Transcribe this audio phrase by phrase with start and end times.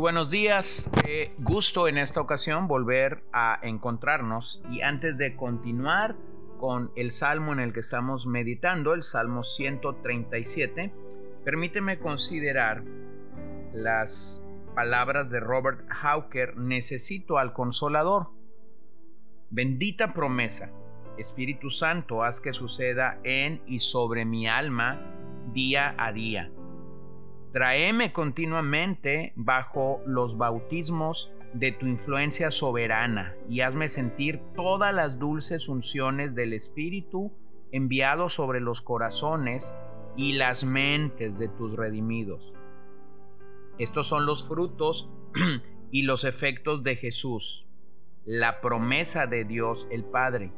[0.00, 0.90] Buenos días,
[1.40, 4.64] gusto en esta ocasión volver a encontrarnos.
[4.70, 6.16] Y antes de continuar
[6.58, 10.90] con el salmo en el que estamos meditando, el Salmo 137,
[11.44, 12.82] permíteme considerar
[13.74, 14.42] las
[14.74, 18.30] palabras de Robert Hawker, necesito al consolador.
[19.50, 20.70] Bendita promesa,
[21.18, 24.98] Espíritu Santo, haz que suceda en y sobre mi alma
[25.52, 26.50] día a día
[27.52, 35.68] Tráeme continuamente bajo los bautismos de tu influencia soberana y hazme sentir todas las dulces
[35.68, 37.32] unciones del Espíritu
[37.72, 39.74] enviado sobre los corazones
[40.16, 42.52] y las mentes de tus redimidos.
[43.78, 45.10] Estos son los frutos
[45.90, 47.66] y los efectos de Jesús,
[48.24, 50.52] la promesa de Dios el Padre.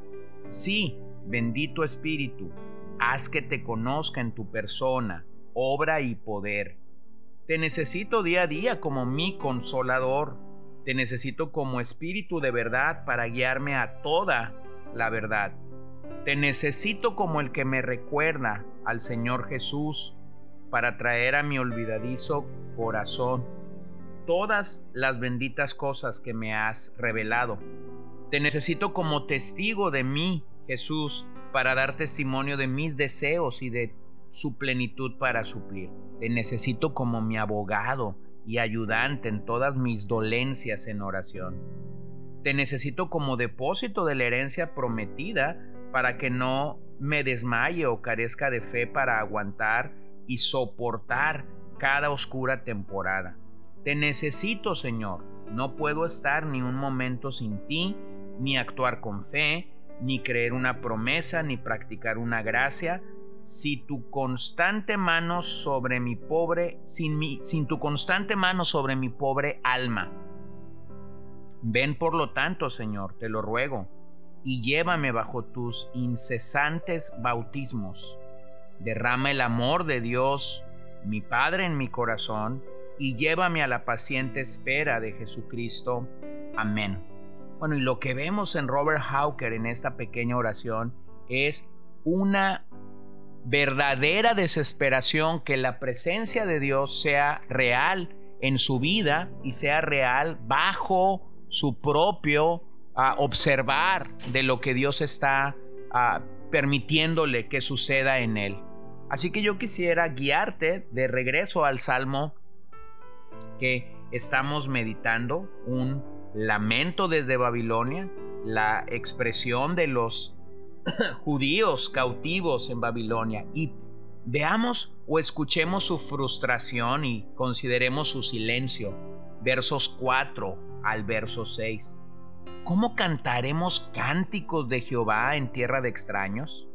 [0.49, 2.51] Sí, bendito Espíritu,
[2.99, 6.83] haz que te conozca en tu persona, obra y poder
[7.47, 10.37] te necesito día a día como mi consolador.
[10.85, 14.55] Te necesito como espíritu de verdad para guiarme a toda
[14.95, 15.53] la verdad.
[16.25, 20.17] Te necesito como el que me recuerda al Señor Jesús
[20.71, 23.45] para traer a mi olvidadizo corazón
[24.27, 27.59] todas las benditas cosas que me has revelado.
[28.31, 33.93] Te necesito como testigo de mí, Jesús, para dar testimonio de mis deseos y de
[34.33, 35.91] su plenitud para suplir.
[36.19, 41.61] Te necesito como mi abogado y ayudante en todas mis dolencias en oración.
[42.43, 45.57] Te necesito como depósito de la herencia prometida
[45.93, 49.93] para que no me desmaye o carezca de fe para aguantar
[50.27, 51.45] y soportar
[51.79, 53.37] cada oscura temporada.
[53.85, 55.25] Te necesito, Señor.
[55.51, 57.97] No puedo estar ni un momento sin ti,
[58.39, 59.69] ni actuar con fe,
[60.01, 63.03] ni creer una promesa, ni practicar una gracia,
[63.43, 69.09] si tu constante mano sobre mi pobre, sin, mi, sin tu constante mano sobre mi
[69.09, 70.11] pobre alma.
[71.63, 73.89] Ven por lo tanto, Señor, te lo ruego,
[74.45, 78.19] y llévame bajo tus incesantes bautismos.
[78.81, 80.65] Derrama el amor de Dios,
[81.05, 82.63] mi Padre, en mi corazón,
[82.99, 86.09] y llévame a la paciente espera de Jesucristo.
[86.57, 86.99] Amén.
[87.59, 90.93] Bueno, y lo que vemos en Robert Hawker en esta pequeña oración
[91.29, 91.69] es
[92.05, 92.67] una
[93.45, 100.39] verdadera desesperación que la presencia de Dios sea real en su vida y sea real
[100.47, 102.63] bajo su propio
[102.95, 105.57] ah, observar de lo que Dios está
[105.93, 108.57] ah, permitiéndole que suceda en él.
[109.11, 112.35] Así que yo quisiera guiarte de regreso al Salmo
[113.59, 116.03] que estamos meditando, un
[116.35, 118.11] lamento desde Babilonia,
[118.45, 120.37] la expresión de los
[121.25, 123.73] judíos cautivos en Babilonia y
[124.25, 128.95] veamos o escuchemos su frustración y consideremos su silencio.
[129.43, 131.99] Versos 4 al verso 6.
[132.65, 136.69] ¿Cómo cantaremos cánticos de Jehová en tierra de extraños?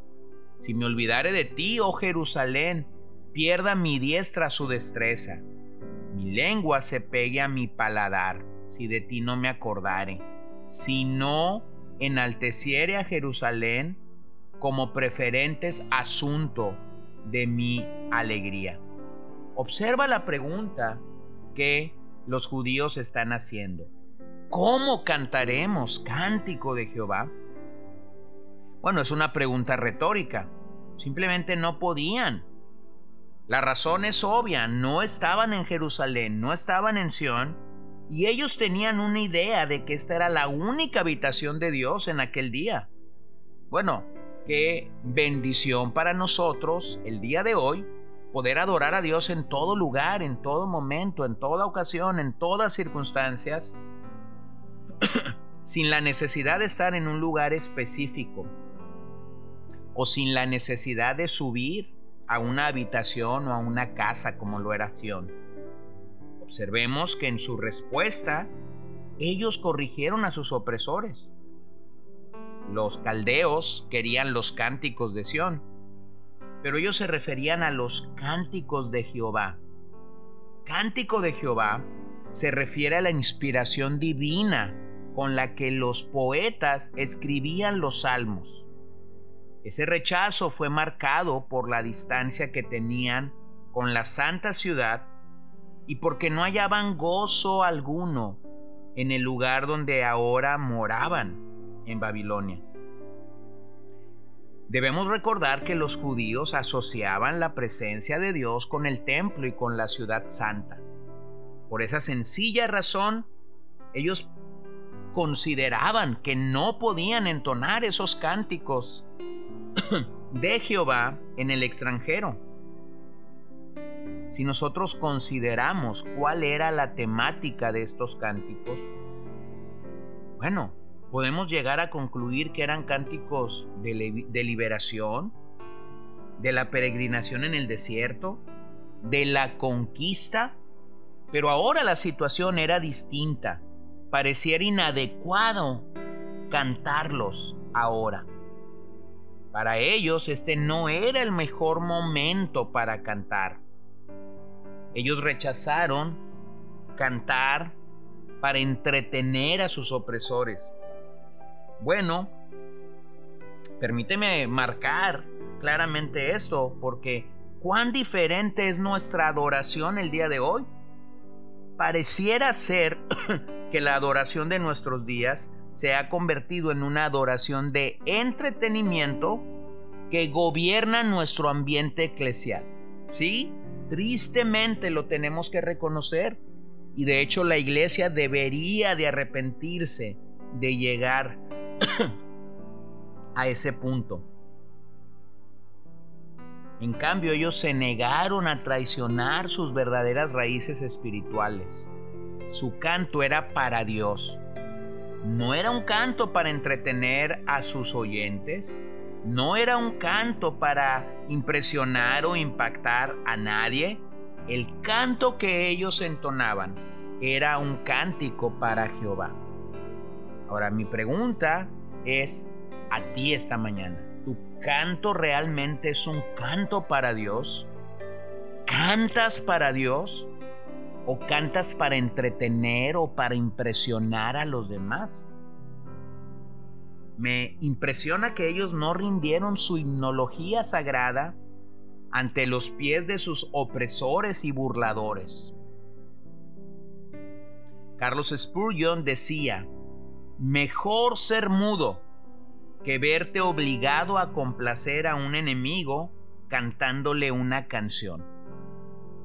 [0.59, 2.87] Si me olvidare de ti, oh Jerusalén,
[3.31, 5.39] pierda mi diestra su destreza.
[6.13, 10.19] Mi lengua se pegue a mi paladar, si de ti no me acordare.
[10.65, 11.63] Si no
[11.99, 13.97] enalteciere a Jerusalén
[14.59, 16.75] como preferentes asunto
[17.25, 18.79] de mi alegría.
[19.55, 20.99] Observa la pregunta
[21.55, 21.93] que
[22.27, 23.87] los judíos están haciendo.
[24.49, 27.29] ¿Cómo cantaremos cántico de Jehová?
[28.81, 30.47] Bueno, es una pregunta retórica.
[30.97, 32.45] Simplemente no podían.
[33.47, 37.57] La razón es obvia, no estaban en Jerusalén, no estaban en Sión,
[38.09, 42.19] y ellos tenían una idea de que esta era la única habitación de Dios en
[42.19, 42.89] aquel día.
[43.69, 44.05] Bueno,
[44.45, 47.85] qué bendición para nosotros el día de hoy
[48.31, 52.73] poder adorar a Dios en todo lugar, en todo momento, en toda ocasión, en todas
[52.73, 53.75] circunstancias,
[55.63, 58.45] sin la necesidad de estar en un lugar específico
[59.93, 61.93] o sin la necesidad de subir
[62.27, 65.46] a una habitación o a una casa como lo era Sion.
[66.47, 68.47] Observemos que en su respuesta
[69.19, 71.29] ellos corrigieron a sus opresores.
[72.71, 75.61] Los caldeos querían los cánticos de Sión,
[76.63, 79.57] pero ellos se referían a los cánticos de Jehová.
[80.63, 81.83] Cántico de Jehová
[82.29, 84.73] se refiere a la inspiración divina
[85.15, 88.65] con la que los poetas escribían los salmos.
[89.65, 93.33] Ese rechazo fue marcado por la distancia que tenían
[93.73, 95.16] con la santa ciudad
[95.87, 98.37] y porque no hallaban gozo alguno
[98.95, 102.61] en el lugar donde ahora moraban en Babilonia.
[104.69, 109.77] Debemos recordar que los judíos asociaban la presencia de Dios con el templo y con
[109.77, 110.77] la ciudad santa.
[111.69, 113.25] Por esa sencilla razón,
[113.93, 114.29] ellos
[115.13, 119.05] consideraban que no podían entonar esos cánticos
[120.33, 122.46] de Jehová en el extranjero.
[124.29, 128.79] Si nosotros consideramos cuál era la temática de estos cánticos,
[130.37, 130.73] bueno,
[131.11, 133.93] podemos llegar a concluir que eran cánticos de,
[134.43, 135.33] liberación,
[136.39, 138.39] de la peregrinación en el desierto,
[139.01, 140.55] de la conquista,
[141.31, 143.61] pero ahora la situación era distinta.
[144.11, 145.83] Pareciera inadecuado
[146.49, 148.25] cantarlos ahora.
[149.51, 153.59] Para ellos este no era el mejor momento para cantar.
[154.97, 156.17] Ellos rechazaron
[156.95, 157.71] cantar
[158.41, 160.71] para entretener a sus opresores.
[161.81, 162.27] Bueno,
[163.79, 165.23] permíteme marcar
[165.59, 167.27] claramente esto, porque
[167.59, 170.65] cuán diferente es nuestra adoración el día de hoy.
[171.77, 172.97] Pareciera ser
[173.71, 179.43] que la adoración de nuestros días se ha convertido en una adoración de entretenimiento
[180.09, 182.63] que gobierna nuestro ambiente eclesial.
[183.11, 183.53] ¿Sí?
[183.89, 186.37] Tristemente lo tenemos que reconocer.
[186.95, 190.17] Y de hecho la iglesia debería de arrepentirse
[190.59, 191.37] de llegar
[193.35, 194.23] a ese punto.
[196.79, 201.87] En cambio, ellos se negaron a traicionar sus verdaderas raíces espirituales.
[202.49, 204.39] Su canto era para Dios.
[205.25, 208.81] No era un canto para entretener a sus oyentes.
[209.27, 213.99] No era un canto para impresionar o impactar a nadie.
[214.47, 216.75] El canto que ellos entonaban
[217.19, 219.33] era un cántico para Jehová.
[220.47, 221.67] Ahora mi pregunta
[222.05, 222.55] es
[222.89, 223.99] a ti esta mañana.
[224.23, 227.67] ¿Tu canto realmente es un canto para Dios?
[228.65, 230.25] ¿Cantas para Dios?
[231.05, 235.27] ¿O cantas para entretener o para impresionar a los demás?
[237.17, 241.35] Me impresiona que ellos no rindieron su himnología sagrada
[242.11, 245.59] ante los pies de sus opresores y burladores.
[247.97, 249.67] Carlos Spurgeon decía,
[250.37, 252.01] Mejor ser mudo
[252.83, 256.11] que verte obligado a complacer a un enemigo
[256.47, 258.23] cantándole una canción.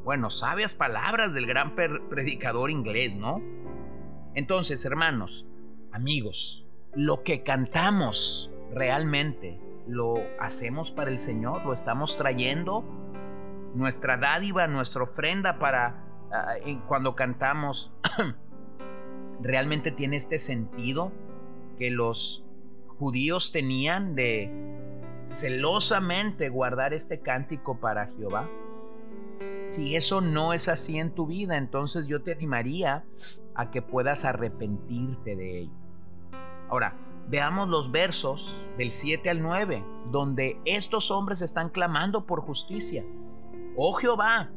[0.05, 3.41] Bueno, sabias palabras del gran predicador inglés, ¿no?
[4.35, 5.47] Entonces, hermanos,
[5.93, 12.85] amigos, lo que cantamos realmente lo hacemos para el Señor, lo estamos trayendo,
[13.75, 16.55] nuestra dádiva, nuestra ofrenda para ah,
[16.87, 17.93] cuando cantamos
[19.41, 21.13] realmente tiene este sentido
[21.79, 22.45] que los
[22.99, 24.51] judíos tenían de
[25.29, 28.49] celosamente guardar este cántico para Jehová?
[29.67, 33.05] Si eso no es así en tu vida, entonces yo te animaría
[33.55, 35.82] a que puedas arrepentirte de ello.
[36.73, 36.95] Ahora,
[37.29, 43.05] veamos los versos del 7 al 9, donde estos hombres están clamando por justicia.
[43.77, 44.49] Oh Jehová,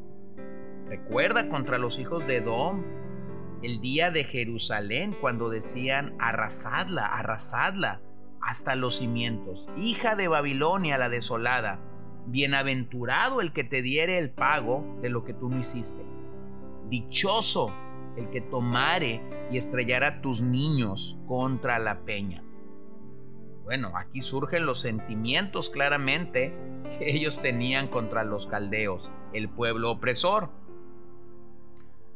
[0.87, 2.85] recuerda contra los hijos de Edom
[3.63, 7.99] el día de Jerusalén cuando decían, arrasadla, arrasadla
[8.41, 9.67] hasta los cimientos.
[9.75, 11.81] Hija de Babilonia la desolada,
[12.27, 16.05] bienaventurado el que te diere el pago de lo que tú no hiciste.
[16.87, 17.73] Dichoso
[18.17, 22.43] el que tomare y estrellara tus niños contra la peña.
[23.63, 26.53] Bueno, aquí surgen los sentimientos claramente
[26.99, 30.49] que ellos tenían contra los caldeos, el pueblo opresor.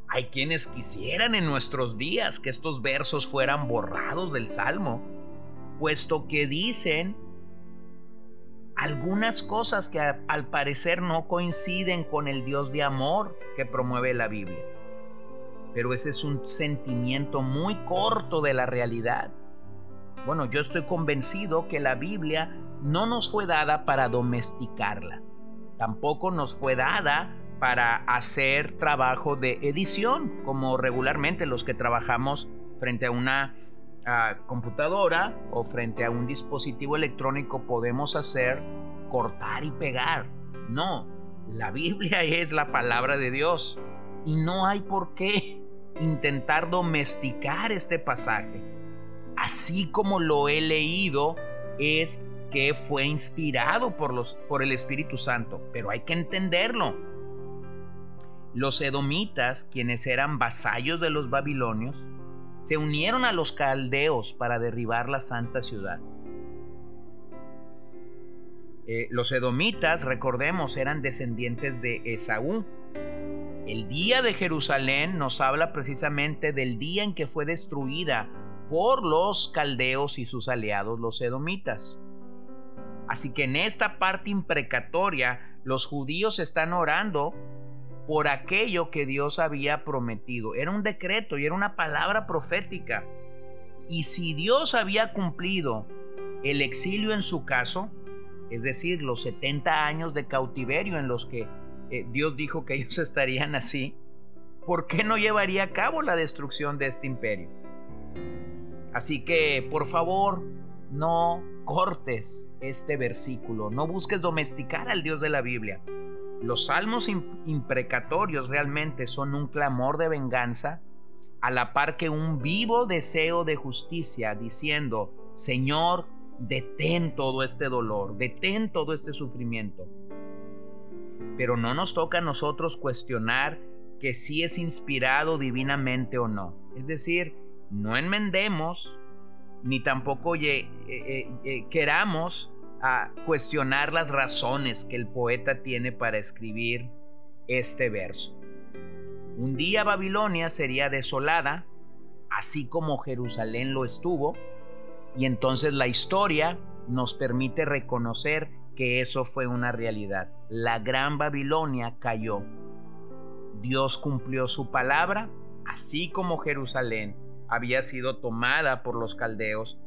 [0.07, 5.01] Hay quienes quisieran en nuestros días que estos versos fueran borrados del Salmo,
[5.79, 7.15] puesto que dicen
[8.75, 14.27] algunas cosas que al parecer no coinciden con el Dios de amor que promueve la
[14.27, 14.78] Biblia.
[15.73, 19.31] Pero ese es un sentimiento muy corto de la realidad.
[20.25, 25.21] Bueno, yo estoy convencido que la Biblia no nos fue dada para domesticarla.
[25.77, 32.49] Tampoco nos fue dada para hacer trabajo de edición, como regularmente los que trabajamos
[32.79, 33.55] frente a una
[34.47, 38.61] computadora o frente a un dispositivo electrónico podemos hacer
[39.11, 40.25] cortar y pegar.
[40.69, 41.05] No,
[41.47, 43.79] la Biblia es la palabra de Dios
[44.25, 45.58] y no hay por qué
[45.99, 48.61] intentar domesticar este pasaje.
[49.35, 51.37] así como lo he leído,
[51.79, 56.95] es que fue inspirado por, los, por el Espíritu Santo, pero hay que entenderlo.
[58.53, 62.05] Los edomitas, quienes eran vasallos de los babilonios,
[62.57, 65.99] se unieron a los caldeos para derribar la santa ciudad.
[68.87, 72.65] Eh, los edomitas, recordemos, eran descendientes de Esaú.
[73.69, 78.27] El día de Jerusalén nos habla precisamente del día en que fue destruida
[78.67, 81.99] por los caldeos y sus aliados, los edomitas.
[83.07, 87.35] Así que en esta parte imprecatoria, los judíos están orando
[88.07, 90.55] por aquello que Dios había prometido.
[90.55, 93.05] Era un decreto y era una palabra profética.
[93.87, 95.85] Y si Dios había cumplido
[96.43, 97.91] el exilio en su caso,
[98.49, 101.47] es decir, los 70 años de cautiverio en los que
[101.91, 103.95] eh, Dios dijo que ellos estarían así,
[104.65, 107.49] ¿por qué no llevaría a cabo la destrucción de este imperio?
[108.93, 110.41] Así que, por favor,
[110.91, 115.81] no cortes este versículo, no busques domesticar al Dios de la Biblia.
[116.41, 120.81] Los salmos imprecatorios realmente son un clamor de venganza,
[121.41, 126.05] a la par que un vivo deseo de justicia, diciendo, Señor,
[126.39, 129.87] detén todo este dolor, detén todo este sufrimiento.
[131.39, 133.57] Pero no nos toca a nosotros cuestionar
[134.01, 136.53] que si es inspirado divinamente o no.
[136.75, 137.33] Es decir,
[137.69, 138.99] no enmendemos
[139.63, 146.17] ni tampoco eh, eh, eh, queramos a cuestionar las razones que el poeta tiene para
[146.17, 146.89] escribir
[147.47, 148.37] este verso.
[149.37, 151.65] Un día Babilonia sería desolada,
[152.29, 154.33] así como Jerusalén lo estuvo,
[155.17, 160.29] y entonces la historia nos permite reconocer que eso fue una realidad.
[160.47, 162.43] La gran Babilonia cayó.
[163.59, 165.29] Dios cumplió su palabra,
[165.65, 167.17] así como Jerusalén
[167.49, 169.77] había sido tomada por los caldeos,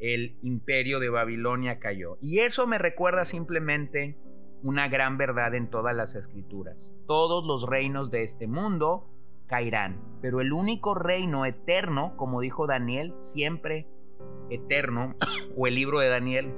[0.00, 2.18] el imperio de Babilonia cayó.
[2.20, 4.18] Y eso me recuerda simplemente
[4.64, 6.92] una gran verdad en todas las escrituras.
[7.06, 9.06] Todos los reinos de este mundo
[9.46, 13.86] caerán, pero el único reino eterno, como dijo Daniel, siempre
[14.50, 15.14] eterno,
[15.56, 16.52] o el libro de Daniel,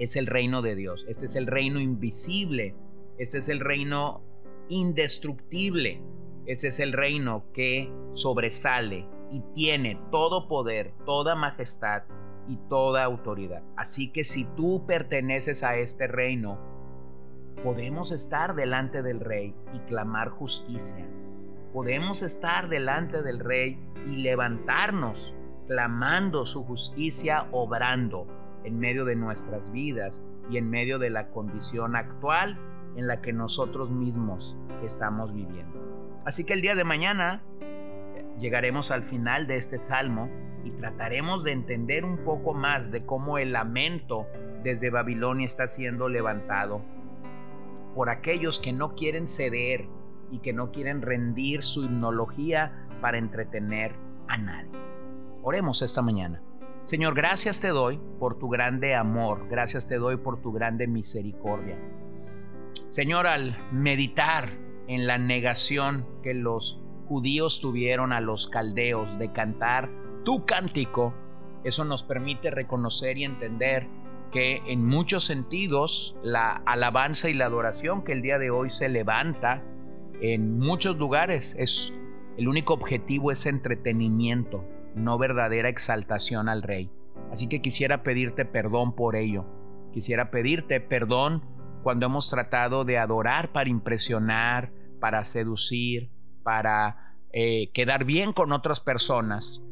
[0.00, 1.04] es el reino de Dios.
[1.08, 2.74] Este es el reino invisible.
[3.18, 4.22] Este es el reino
[4.70, 6.00] indestructible.
[6.46, 12.04] Este es el reino que sobresale y tiene todo poder, toda majestad
[12.48, 13.62] y toda autoridad.
[13.76, 16.58] Así que si tú perteneces a este reino,
[17.62, 21.06] podemos estar delante del rey y clamar justicia.
[21.74, 25.34] Podemos estar delante del rey y levantarnos
[25.66, 31.96] clamando su justicia, obrando en medio de nuestras vidas y en medio de la condición
[31.96, 32.58] actual
[32.96, 35.78] en la que nosotros mismos estamos viviendo.
[36.24, 37.42] Así que el día de mañana
[38.38, 40.28] llegaremos al final de este salmo
[40.64, 44.26] y trataremos de entender un poco más de cómo el lamento
[44.62, 46.82] desde Babilonia está siendo levantado
[47.94, 49.86] por aquellos que no quieren ceder
[50.30, 53.94] y que no quieren rendir su himnología para entretener
[54.28, 54.70] a nadie.
[55.42, 56.42] Oremos esta mañana.
[56.90, 61.78] Señor, gracias te doy por tu grande amor, gracias te doy por tu grande misericordia.
[62.88, 64.48] Señor, al meditar
[64.88, 69.88] en la negación que los judíos tuvieron a los caldeos de cantar
[70.24, 71.14] tu cántico,
[71.62, 73.86] eso nos permite reconocer y entender
[74.32, 78.88] que en muchos sentidos la alabanza y la adoración que el día de hoy se
[78.88, 79.62] levanta
[80.20, 81.94] en muchos lugares es
[82.36, 86.90] el único objetivo es entretenimiento, no verdadera exaltación al rey.
[87.32, 89.46] Así que quisiera pedirte perdón por ello.
[89.92, 91.42] Quisiera pedirte perdón
[91.82, 96.10] cuando hemos tratado de adorar para impresionar, para seducir,
[96.42, 99.64] para eh, quedar bien con otras personas.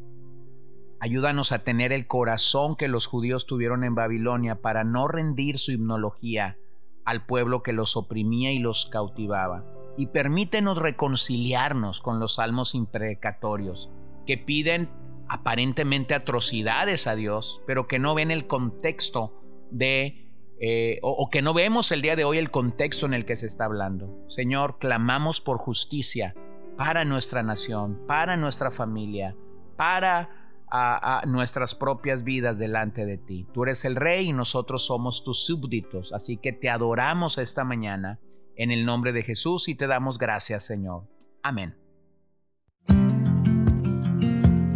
[1.01, 5.71] Ayúdanos a tener el corazón que los judíos tuvieron en Babilonia para no rendir su
[5.71, 6.57] himnología
[7.05, 9.65] al pueblo que los oprimía y los cautivaba.
[9.97, 13.89] Y permítenos reconciliarnos con los salmos imprecatorios
[14.25, 14.89] que piden
[15.29, 20.25] aparentemente atrocidades a Dios, pero que no ven el contexto de
[20.61, 23.45] eh, o, que no vemos el día de hoy el contexto en el que se
[23.45, 24.25] está hablando.
[24.27, 26.35] Señor, clamamos por justicia
[26.77, 29.35] para nuestra nación, para nuestra familia,
[29.77, 30.35] para
[31.25, 33.47] nuestras propias vidas delante de ti.
[33.53, 38.19] Tú eres el rey y nosotros somos tus súbditos, así que te adoramos esta mañana
[38.55, 41.07] en el nombre de Jesús y te damos gracias, Señor.
[41.41, 41.78] Amén.